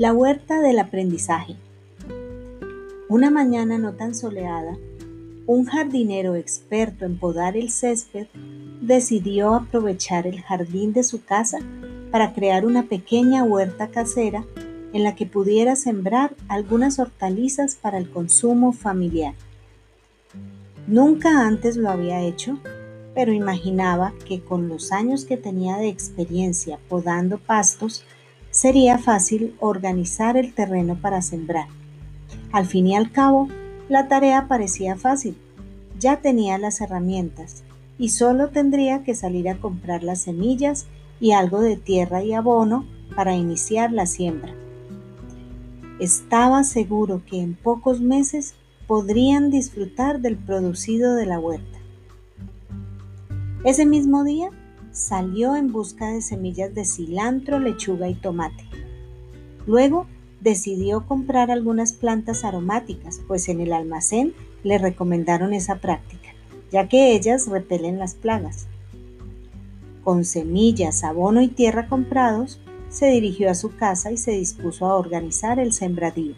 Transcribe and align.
La 0.00 0.14
huerta 0.14 0.62
del 0.62 0.78
aprendizaje. 0.78 1.56
Una 3.10 3.30
mañana 3.30 3.76
no 3.76 3.92
tan 3.92 4.14
soleada, 4.14 4.78
un 5.46 5.66
jardinero 5.66 6.36
experto 6.36 7.04
en 7.04 7.18
podar 7.18 7.54
el 7.54 7.70
césped 7.70 8.26
decidió 8.80 9.52
aprovechar 9.52 10.26
el 10.26 10.40
jardín 10.40 10.94
de 10.94 11.02
su 11.02 11.22
casa 11.22 11.58
para 12.10 12.32
crear 12.32 12.64
una 12.64 12.84
pequeña 12.84 13.44
huerta 13.44 13.88
casera 13.88 14.46
en 14.94 15.04
la 15.04 15.14
que 15.16 15.26
pudiera 15.26 15.76
sembrar 15.76 16.34
algunas 16.48 16.98
hortalizas 16.98 17.76
para 17.76 17.98
el 17.98 18.08
consumo 18.08 18.72
familiar. 18.72 19.34
Nunca 20.86 21.46
antes 21.46 21.76
lo 21.76 21.90
había 21.90 22.22
hecho, 22.22 22.58
pero 23.14 23.34
imaginaba 23.34 24.14
que 24.26 24.40
con 24.40 24.66
los 24.66 24.92
años 24.92 25.26
que 25.26 25.36
tenía 25.36 25.76
de 25.76 25.88
experiencia 25.88 26.78
podando 26.88 27.36
pastos, 27.36 28.02
sería 28.50 28.98
fácil 28.98 29.54
organizar 29.60 30.36
el 30.36 30.52
terreno 30.54 30.96
para 31.00 31.22
sembrar. 31.22 31.68
Al 32.52 32.66
fin 32.66 32.88
y 32.88 32.96
al 32.96 33.12
cabo, 33.12 33.48
la 33.88 34.08
tarea 34.08 34.48
parecía 34.48 34.96
fácil. 34.96 35.36
Ya 35.98 36.20
tenía 36.20 36.58
las 36.58 36.80
herramientas 36.80 37.62
y 37.98 38.08
solo 38.08 38.48
tendría 38.48 39.04
que 39.04 39.14
salir 39.14 39.48
a 39.48 39.58
comprar 39.58 40.02
las 40.02 40.22
semillas 40.22 40.86
y 41.20 41.32
algo 41.32 41.60
de 41.60 41.76
tierra 41.76 42.22
y 42.22 42.32
abono 42.32 42.86
para 43.14 43.34
iniciar 43.34 43.92
la 43.92 44.06
siembra. 44.06 44.54
Estaba 45.98 46.64
seguro 46.64 47.22
que 47.26 47.40
en 47.40 47.54
pocos 47.54 48.00
meses 48.00 48.54
podrían 48.86 49.50
disfrutar 49.50 50.20
del 50.20 50.36
producido 50.36 51.14
de 51.14 51.26
la 51.26 51.38
huerta. 51.38 51.78
Ese 53.64 53.84
mismo 53.84 54.24
día 54.24 54.50
salió 54.92 55.56
en 55.56 55.72
busca 55.72 56.10
de 56.10 56.22
semillas 56.22 56.74
de 56.74 56.84
cilantro, 56.84 57.58
lechuga 57.58 58.08
y 58.08 58.14
tomate. 58.14 58.64
Luego 59.66 60.06
decidió 60.40 61.06
comprar 61.06 61.50
algunas 61.50 61.92
plantas 61.92 62.44
aromáticas, 62.44 63.20
pues 63.26 63.48
en 63.48 63.60
el 63.60 63.72
almacén 63.72 64.34
le 64.62 64.78
recomendaron 64.78 65.52
esa 65.52 65.76
práctica, 65.76 66.30
ya 66.70 66.88
que 66.88 67.14
ellas 67.14 67.48
repelen 67.48 67.98
las 67.98 68.14
plagas. 68.14 68.66
Con 70.02 70.24
semillas, 70.24 71.04
abono 71.04 71.42
y 71.42 71.48
tierra 71.48 71.88
comprados, 71.88 72.60
se 72.88 73.06
dirigió 73.06 73.50
a 73.50 73.54
su 73.54 73.76
casa 73.76 74.10
y 74.10 74.16
se 74.16 74.32
dispuso 74.32 74.86
a 74.86 74.96
organizar 74.96 75.60
el 75.60 75.72
sembradío. 75.72 76.34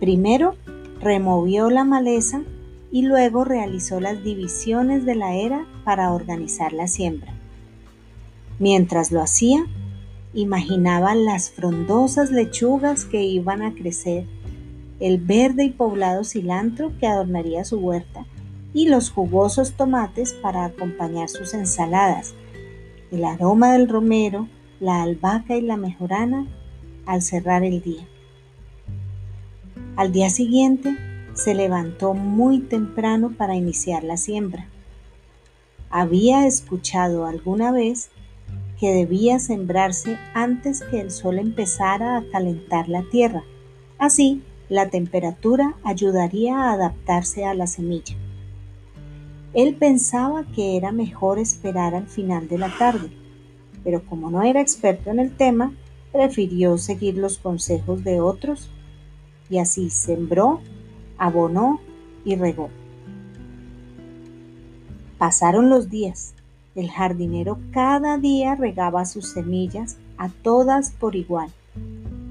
Primero 0.00 0.56
removió 1.00 1.70
la 1.70 1.84
maleza 1.84 2.42
y 2.90 3.02
luego 3.02 3.44
realizó 3.44 4.00
las 4.00 4.22
divisiones 4.22 5.04
de 5.04 5.14
la 5.14 5.34
era 5.34 5.66
para 5.84 6.12
organizar 6.12 6.72
la 6.72 6.86
siembra. 6.86 7.34
Mientras 8.58 9.12
lo 9.12 9.20
hacía, 9.20 9.66
imaginaba 10.32 11.14
las 11.14 11.50
frondosas 11.50 12.30
lechugas 12.30 13.04
que 13.04 13.22
iban 13.22 13.62
a 13.62 13.74
crecer, 13.74 14.26
el 15.00 15.18
verde 15.18 15.64
y 15.64 15.70
poblado 15.70 16.24
cilantro 16.24 16.92
que 16.98 17.06
adornaría 17.06 17.64
su 17.64 17.78
huerta 17.78 18.26
y 18.72 18.88
los 18.88 19.10
jugosos 19.10 19.72
tomates 19.72 20.32
para 20.34 20.64
acompañar 20.64 21.28
sus 21.28 21.54
ensaladas, 21.54 22.34
el 23.10 23.24
aroma 23.24 23.72
del 23.72 23.88
romero, 23.88 24.48
la 24.80 25.02
albahaca 25.02 25.56
y 25.56 25.62
la 25.62 25.76
mejorana 25.76 26.46
al 27.06 27.22
cerrar 27.22 27.64
el 27.64 27.82
día. 27.82 28.06
Al 29.96 30.12
día 30.12 30.28
siguiente, 30.28 30.94
se 31.36 31.54
levantó 31.54 32.14
muy 32.14 32.60
temprano 32.60 33.34
para 33.36 33.54
iniciar 33.54 34.02
la 34.02 34.16
siembra. 34.16 34.66
Había 35.90 36.46
escuchado 36.46 37.26
alguna 37.26 37.70
vez 37.70 38.10
que 38.80 38.90
debía 38.90 39.38
sembrarse 39.38 40.18
antes 40.34 40.82
que 40.82 41.00
el 41.00 41.10
sol 41.10 41.38
empezara 41.38 42.16
a 42.16 42.24
calentar 42.32 42.88
la 42.88 43.02
tierra. 43.10 43.44
Así, 43.98 44.42
la 44.68 44.88
temperatura 44.88 45.74
ayudaría 45.84 46.56
a 46.56 46.72
adaptarse 46.72 47.44
a 47.44 47.54
la 47.54 47.66
semilla. 47.66 48.16
Él 49.52 49.74
pensaba 49.74 50.44
que 50.54 50.76
era 50.76 50.90
mejor 50.90 51.38
esperar 51.38 51.94
al 51.94 52.08
final 52.08 52.48
de 52.48 52.58
la 52.58 52.76
tarde, 52.76 53.10
pero 53.84 54.04
como 54.04 54.30
no 54.30 54.42
era 54.42 54.60
experto 54.60 55.10
en 55.10 55.20
el 55.20 55.36
tema, 55.36 55.72
prefirió 56.12 56.78
seguir 56.78 57.16
los 57.18 57.38
consejos 57.38 58.02
de 58.04 58.20
otros 58.20 58.70
y 59.48 59.58
así 59.58 59.90
sembró 59.90 60.60
abonó 61.18 61.80
y 62.24 62.36
regó. 62.36 62.70
Pasaron 65.18 65.70
los 65.70 65.88
días. 65.88 66.34
El 66.74 66.90
jardinero 66.90 67.58
cada 67.70 68.18
día 68.18 68.54
regaba 68.54 69.06
sus 69.06 69.30
semillas 69.30 69.96
a 70.18 70.28
todas 70.28 70.90
por 70.90 71.16
igual, 71.16 71.50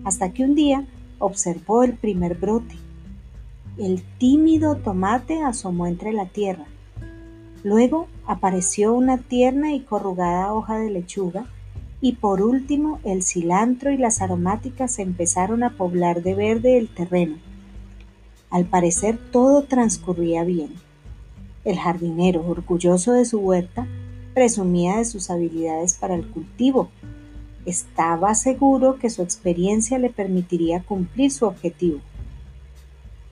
hasta 0.04 0.34
que 0.34 0.44
un 0.44 0.54
día 0.54 0.86
observó 1.18 1.84
el 1.84 1.94
primer 1.94 2.36
brote. 2.36 2.76
El 3.78 4.04
tímido 4.20 4.76
tomate 4.76 5.42
asomó 5.42 5.88
entre 5.88 6.14
la 6.14 6.28
tierra. 6.28 6.66
Luego 7.64 8.08
apareció 8.28 8.94
una 8.94 9.18
tierna 9.18 9.74
y 9.74 9.80
corrugada 9.80 10.54
hoja 10.54 10.78
de 10.78 10.92
lechuga 10.92 11.48
y 12.00 12.14
por 12.14 12.44
último 12.44 13.00
el 13.04 13.24
cilantro 13.24 13.92
y 13.92 13.98
las 13.98 14.22
aromáticas 14.22 15.00
empezaron 15.00 15.64
a 15.64 15.72
poblar 15.72 16.22
de 16.22 16.36
verde 16.36 16.78
el 16.78 16.88
terreno. 16.88 17.38
Al 18.56 18.64
parecer 18.64 19.20
todo 19.34 19.64
transcurría 19.64 20.46
bien. 20.46 20.70
El 21.66 21.78
jardinero, 21.78 22.48
orgulloso 22.48 23.12
de 23.12 23.26
su 23.26 23.40
huerta, 23.40 23.86
presumía 24.34 24.96
de 24.96 25.04
sus 25.04 25.30
habilidades 25.30 25.96
para 25.96 26.16
el 26.16 26.26
cultivo. 26.26 26.88
Estaba 27.66 28.34
seguro 28.34 28.98
que 28.98 29.10
su 29.10 29.24
experiencia 29.24 30.00
le 30.00 30.10
permitiría 30.10 30.82
cumplir 30.82 31.32
su 31.32 31.46
objetivo. 31.46 32.00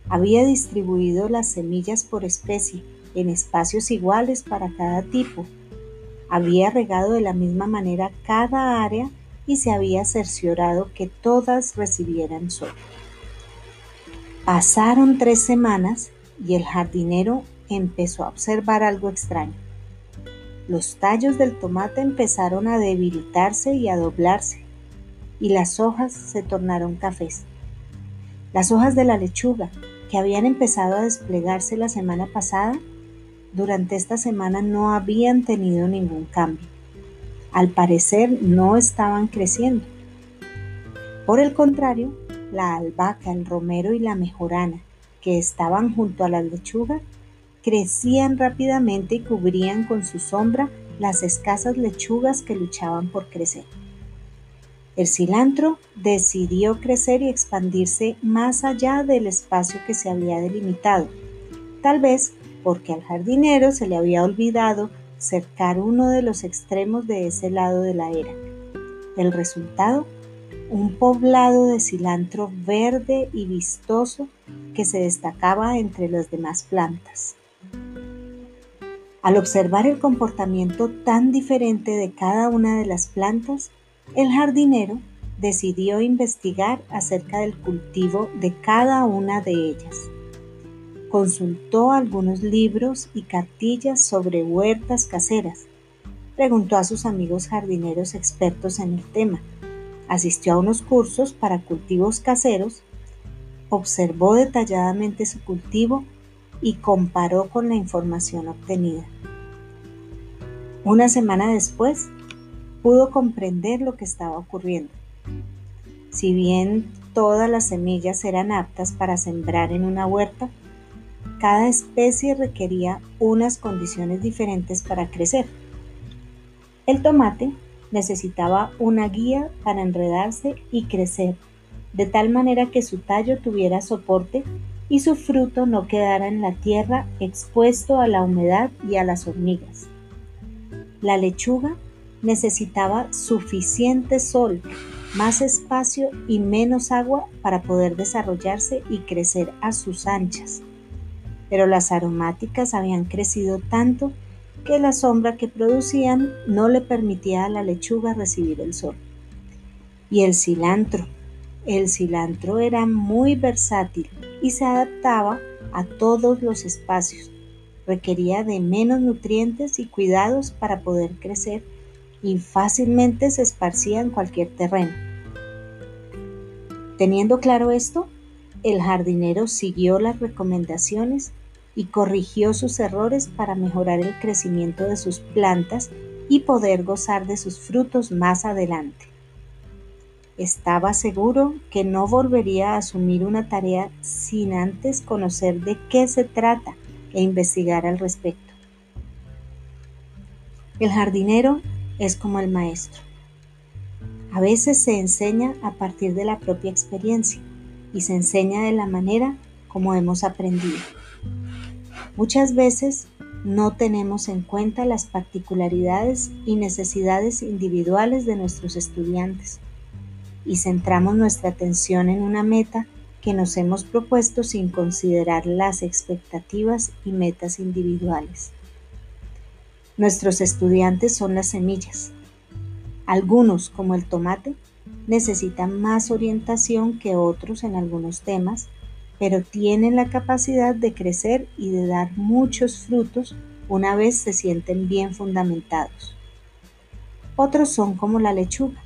Había 0.09 0.44
distribuido 0.45 1.29
las 1.29 1.47
semillas 1.47 2.03
por 2.03 2.25
especie, 2.25 2.84
en 3.16 3.29
espacios 3.29 3.91
iguales 3.91 4.44
para 4.44 4.75
cada 4.75 5.03
tipo. 5.03 5.45
Había 6.28 6.69
regado 6.69 7.13
de 7.13 7.22
la 7.22 7.31
misma 7.31 7.66
manera 7.66 8.11
cada 8.28 8.84
área 8.84 9.09
y 9.47 9.55
se 9.55 9.72
había 9.72 10.03
cerciorado 10.03 10.90
que 10.94 11.07
todas 11.07 11.78
recibieran 11.78 12.51
sol. 12.51 12.73
Pasaron 14.46 15.20
tres 15.20 15.42
semanas 15.42 16.12
y 16.46 16.56
el 16.56 16.66
jardinero 16.66 17.44
empezó 17.70 18.26
a 18.26 18.28
observar 18.28 18.84
algo 18.84 19.09
extraño. 19.09 19.54
Los 20.68 20.98
tallos 20.98 21.38
del 21.38 21.58
tomate 21.58 22.02
empezaron 22.02 22.68
a 22.68 22.78
debilitarse 22.78 23.74
y 23.74 23.88
a 23.88 23.96
doblarse, 23.96 24.66
y 25.40 25.50
las 25.53 25.80
hojas 25.80 26.12
se 26.12 26.44
tornaron 26.44 26.98
cafés. 26.98 27.44
Las 28.52 28.74
hojas 28.74 28.96
de 28.96 29.06
la 29.06 29.18
lechuga, 29.18 29.72
que 30.12 30.18
habían 30.18 30.46
empezado 30.46 30.98
a 30.98 31.03
desplegarse 31.03 31.78
la 31.78 31.88
semana 31.88 32.28
pasada, 32.28 32.74
durante 33.53 33.96
esta 33.96 34.18
semana 34.18 34.62
no 34.62 34.94
habían 34.94 35.46
tenido 35.46 35.88
ningún 35.88 36.26
cambio. 36.26 36.68
Al 37.53 37.70
parecer 37.70 38.42
no 38.42 38.76
estaban 38.76 39.28
creciendo. 39.28 39.86
Por 41.26 41.40
el 41.40 41.53
contrario, 41.53 42.14
la 42.53 42.78
albahaca, 42.78 43.31
el 43.31 43.46
romero 43.46 43.94
y 43.94 44.00
la 44.00 44.16
mejorana, 44.16 44.81
que 45.22 45.38
estaban 45.38 45.94
junto 45.94 46.24
a 46.24 46.30
la 46.30 46.41
lechuga, 46.41 47.02
crecían 47.64 48.38
rápidamente 48.38 49.16
y 49.16 49.19
cubrían 49.22 49.86
con 49.86 50.06
su 50.06 50.19
sombra 50.19 50.69
las 51.00 51.24
escasas 51.24 51.78
lechugas 51.78 52.41
que 52.41 52.56
luchaban 52.56 53.09
por 53.09 53.30
crecer. 53.30 53.66
El 54.96 55.08
cilantro 55.08 55.80
decidió 55.96 56.80
crecer 56.80 57.24
y 57.24 57.30
expandirse 57.30 58.16
más 58.22 58.64
allá 58.64 59.03
del 59.03 59.25
espacio 59.25 59.80
que 59.88 59.96
se 59.96 60.09
había 60.09 60.40
delimitado, 60.40 61.08
tal 61.81 62.00
vez 62.00 62.34
porque 62.64 62.94
al 62.94 63.02
jardinero 63.02 63.72
se 63.72 63.88
le 63.88 63.97
había 63.97 64.23
olvidado 64.23 64.91
cercar 65.17 65.79
uno 65.79 66.09
de 66.09 66.22
los 66.22 66.44
extremos 66.44 67.08
de 67.08 67.28
ese 67.28 67.50
lado 67.50 67.82
de 67.82 67.94
la 67.94 68.11
era. 68.11 68.32
El 69.17 69.32
resultado 69.32 70.05
un 70.73 70.96
poblado 70.96 71.67
de 71.67 71.79
cilantro 71.79 72.52
verde 72.52 73.29
y 73.31 73.46
vistoso 73.46 74.28
que 74.73 74.85
se 74.85 75.02
destacaba 75.02 75.78
entre 75.78 76.09
las 76.09 76.31
demás 76.31 76.64
plantas. 76.67 77.35
Al 79.22 79.37
observar 79.37 79.85
el 79.85 79.99
comportamiento 79.99 80.90
tan 80.90 81.31
diferente 81.31 81.91
de 81.91 82.11
cada 82.11 82.49
una 82.49 82.79
de 82.79 82.87
las 82.87 83.08
plantas, 83.08 83.70
el 84.16 84.31
jardinero 84.31 84.99
decidió 85.37 86.02
investigar 86.02 86.81
acerca 86.90 87.41
del 87.41 87.55
cultivo 87.55 88.31
de 88.41 88.59
cada 88.59 89.05
una 89.05 89.41
de 89.41 89.52
ellas. 89.52 90.09
Consultó 91.09 91.91
algunos 91.91 92.41
libros 92.41 93.09
y 93.14 93.22
cartillas 93.22 94.02
sobre 94.02 94.43
huertas 94.43 95.05
caseras. 95.05 95.67
Preguntó 96.35 96.78
a 96.78 96.84
sus 96.84 97.05
amigos 97.05 97.47
jardineros 97.47 98.16
expertos 98.16 98.79
en 98.79 98.96
el 98.96 99.03
tema 99.03 99.40
Asistió 100.08 100.53
a 100.53 100.58
unos 100.58 100.82
cursos 100.82 101.34
para 101.34 101.61
cultivos 101.61 102.20
caseros, 102.20 102.84
observó 103.70 104.35
detalladamente 104.35 105.26
su 105.26 105.44
cultivo 105.44 106.03
y 106.61 106.76
comparó 106.76 107.50
con 107.50 107.70
la 107.70 107.76
información 107.76 108.47
obtenida. 108.47 109.05
Una 110.84 111.09
semana 111.09 111.47
después, 111.47 112.09
pudo 112.82 113.09
comprender 113.09 113.82
lo 113.82 113.96
que 113.96 114.05
estaba 114.05 114.38
ocurriendo. 114.38 114.91
Si 116.11 116.34
bien 116.34 116.91
todas 117.14 117.50
las 117.50 117.67
semillas 117.70 118.23
eran 118.26 118.52
aptas 118.52 118.91
para 118.91 119.17
sembrar 119.17 119.72
en 119.72 119.85
una 119.85 120.05
huerta, 120.05 120.50
cada 121.40 121.67
especie 121.67 122.35
requería 122.35 123.02
unas 123.20 123.58
condiciones 123.58 124.22
diferentes 124.22 124.84
para 124.84 125.09
crecer. 125.09 125.46
El 126.85 127.02
tomate 127.02 127.53
necesitaba 127.93 128.72
una 128.79 129.07
guía 129.07 129.49
para 129.63 129.81
enredarse 129.81 130.55
y 130.72 130.85
crecer, 130.85 131.35
de 131.93 132.07
tal 132.07 132.29
manera 132.29 132.72
que 132.72 132.81
su 132.81 132.97
tallo 132.97 133.37
tuviera 133.37 133.79
soporte 133.81 134.43
y 134.90 134.99
su 134.99 135.16
fruto 135.16 135.66
no 135.66 135.87
quedara 135.87 136.28
en 136.28 136.41
la 136.41 136.53
tierra 136.53 137.07
expuesto 137.19 138.01
a 138.01 138.07
la 138.07 138.23
humedad 138.23 138.72
y 138.90 138.97
a 138.97 139.03
las 139.03 139.28
hormigas. 139.28 139.87
La 141.01 141.17
lechuga 141.17 141.75
necesitaba 142.22 143.13
suficiente 143.13 144.19
sol, 144.19 144.61
más 145.13 145.41
espacio 145.41 146.09
y 146.28 146.40
menos 146.40 146.91
agua 146.91 147.28
para 147.41 147.61
poder 147.61 147.95
desarrollarse 147.95 148.81
y 148.90 148.99
crecer 148.99 149.53
a 149.61 149.72
sus 149.72 150.07
anchas. 150.07 150.63
Pero 151.49 151.67
las 151.67 151.91
aromáticas 151.91 152.73
habían 152.73 153.05
crecido 153.05 153.59
tanto 153.69 154.11
que 154.66 154.80
la 154.80 154.94
sombra 154.94 155.38
que 155.38 155.48
producían 155.48 156.34
no 156.48 156.70
le 156.70 156.82
permitía 156.82 157.46
a 157.46 157.50
la 157.50 157.64
lechuga 157.64 158.14
recibir 158.14 158.62
el 158.62 158.74
sol. 158.74 158.96
Y 160.10 160.24
el 160.24 160.34
cilantro. 160.34 161.08
El 161.66 161.90
cilantro 161.90 162.60
era 162.60 162.86
muy 162.86 163.36
versátil 163.36 164.10
y 164.42 164.52
se 164.52 164.66
adaptaba 164.66 165.40
a 165.72 165.84
todos 165.84 166.42
los 166.42 166.66
espacios. 166.66 167.32
Requería 167.88 168.44
de 168.44 168.60
menos 168.60 169.02
nutrientes 169.02 169.80
y 169.80 169.88
cuidados 169.88 170.52
para 170.52 170.82
poder 170.82 171.12
crecer 171.20 171.64
y 172.22 172.38
fácilmente 172.38 173.30
se 173.32 173.42
esparcía 173.42 174.02
en 174.02 174.10
cualquier 174.10 174.50
terreno. 174.50 174.92
Teniendo 176.98 177.40
claro 177.40 177.72
esto, 177.72 178.08
el 178.64 178.82
jardinero 178.82 179.48
siguió 179.48 180.00
las 180.00 180.20
recomendaciones 180.20 181.34
y 181.75 181.85
corrigió 181.85 182.53
sus 182.53 182.79
errores 182.79 183.28
para 183.28 183.55
mejorar 183.55 183.99
el 183.99 184.17
crecimiento 184.20 184.84
de 184.84 184.97
sus 184.97 185.20
plantas 185.20 185.90
y 186.29 186.41
poder 186.41 186.84
gozar 186.84 187.25
de 187.25 187.37
sus 187.37 187.59
frutos 187.59 188.11
más 188.11 188.46
adelante. 188.46 189.08
Estaba 190.37 190.93
seguro 190.93 191.55
que 191.70 191.84
no 191.84 192.08
volvería 192.08 192.72
a 192.73 192.78
asumir 192.78 193.23
una 193.23 193.49
tarea 193.49 193.90
sin 194.02 194.53
antes 194.53 195.02
conocer 195.02 195.61
de 195.61 195.78
qué 195.90 196.08
se 196.08 196.23
trata 196.23 196.75
e 197.14 197.22
investigar 197.22 197.85
al 197.85 197.99
respecto. 197.99 198.41
El 200.79 200.90
jardinero 200.90 201.61
es 201.99 202.16
como 202.16 202.40
el 202.40 202.49
maestro. 202.49 203.02
A 204.31 204.41
veces 204.41 204.81
se 204.81 204.99
enseña 204.99 205.53
a 205.61 205.73
partir 205.73 206.16
de 206.16 206.26
la 206.26 206.40
propia 206.40 206.72
experiencia 206.72 207.40
y 207.93 208.02
se 208.02 208.16
enseña 208.16 208.64
de 208.64 208.72
la 208.72 208.87
manera 208.87 209.37
como 209.67 209.93
hemos 209.93 210.23
aprendido. 210.23 210.79
Muchas 212.16 212.54
veces 212.54 213.08
no 213.44 213.76
tenemos 213.76 214.30
en 214.30 214.42
cuenta 214.42 214.86
las 214.86 215.06
particularidades 215.06 216.32
y 216.46 216.56
necesidades 216.56 217.42
individuales 217.42 218.26
de 218.26 218.36
nuestros 218.36 218.76
estudiantes 218.76 219.60
y 220.46 220.58
centramos 220.58 221.16
nuestra 221.16 221.50
atención 221.50 222.10
en 222.10 222.22
una 222.22 222.44
meta 222.44 222.86
que 223.22 223.34
nos 223.34 223.58
hemos 223.58 223.84
propuesto 223.84 224.44
sin 224.44 224.70
considerar 224.70 225.48
las 225.48 225.82
expectativas 225.82 226.92
y 227.04 227.12
metas 227.14 227.60
individuales. 227.60 228.52
Nuestros 229.98 230.40
estudiantes 230.42 231.16
son 231.16 231.34
las 231.34 231.48
semillas. 231.48 232.12
Algunos, 233.06 233.70
como 233.70 233.96
el 233.96 234.06
tomate, 234.06 234.56
necesitan 235.08 235.82
más 235.82 236.12
orientación 236.12 237.00
que 237.00 237.16
otros 237.16 237.64
en 237.64 237.76
algunos 237.76 238.22
temas 238.22 238.70
pero 239.20 239.42
tienen 239.42 239.96
la 239.96 240.10
capacidad 240.10 240.76
de 240.76 240.94
crecer 240.94 241.48
y 241.58 241.70
de 241.70 241.88
dar 241.88 242.12
muchos 242.18 242.80
frutos 242.80 243.36
una 243.70 243.96
vez 243.96 244.18
se 244.18 244.34
sienten 244.34 244.88
bien 244.88 245.14
fundamentados. 245.14 246.16
Otros 247.36 247.70
son 247.70 247.96
como 247.96 248.20
la 248.20 248.34
lechuga, 248.34 248.84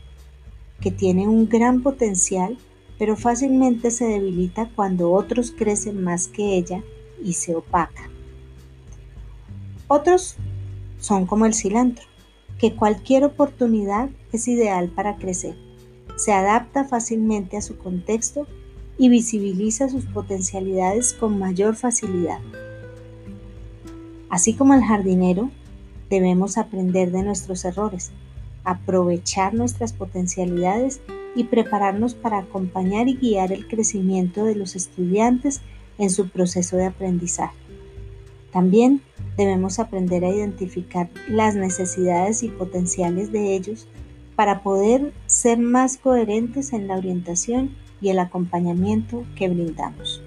que 0.79 0.91
tiene 0.91 1.27
un 1.27 1.49
gran 1.49 1.81
potencial, 1.81 2.57
pero 2.97 3.15
fácilmente 3.15 3.91
se 3.91 4.05
debilita 4.05 4.69
cuando 4.75 5.11
otros 5.11 5.51
crecen 5.51 6.03
más 6.03 6.27
que 6.27 6.55
ella 6.57 6.83
y 7.23 7.33
se 7.33 7.55
opaca. 7.55 8.09
Otros 9.87 10.35
son 10.99 11.25
como 11.25 11.45
el 11.45 11.53
cilantro, 11.53 12.05
que 12.59 12.75
cualquier 12.75 13.23
oportunidad 13.23 14.09
es 14.31 14.47
ideal 14.47 14.89
para 14.89 15.17
crecer. 15.17 15.55
Se 16.15 16.33
adapta 16.33 16.85
fácilmente 16.85 17.57
a 17.57 17.61
su 17.61 17.77
contexto 17.77 18.47
y 18.97 19.09
visibiliza 19.09 19.89
sus 19.89 20.05
potencialidades 20.05 21.13
con 21.13 21.37
mayor 21.37 21.75
facilidad. 21.75 22.39
Así 24.29 24.53
como 24.53 24.73
el 24.73 24.83
jardinero, 24.83 25.49
debemos 26.09 26.57
aprender 26.57 27.11
de 27.11 27.23
nuestros 27.23 27.63
errores, 27.65 28.11
aprovechar 28.63 29.53
nuestras 29.53 29.93
potencialidades 29.93 30.99
y 31.35 31.45
prepararnos 31.45 32.15
para 32.15 32.39
acompañar 32.39 33.07
y 33.07 33.15
guiar 33.15 33.51
el 33.51 33.67
crecimiento 33.67 34.43
de 34.43 34.55
los 34.55 34.75
estudiantes 34.75 35.61
en 35.97 36.09
su 36.09 36.29
proceso 36.29 36.77
de 36.77 36.85
aprendizaje. 36.85 37.55
También 38.51 39.01
debemos 39.37 39.79
aprender 39.79 40.25
a 40.25 40.29
identificar 40.29 41.09
las 41.29 41.55
necesidades 41.55 42.43
y 42.43 42.49
potenciales 42.49 43.31
de 43.31 43.55
ellos 43.55 43.87
para 44.35 44.63
poder 44.63 45.13
ser 45.27 45.59
más 45.59 45.97
coherentes 45.97 46.73
en 46.73 46.87
la 46.87 46.97
orientación 46.97 47.75
y 48.01 48.09
el 48.09 48.19
acompañamiento 48.19 49.25
que 49.35 49.49
brindamos. 49.49 50.21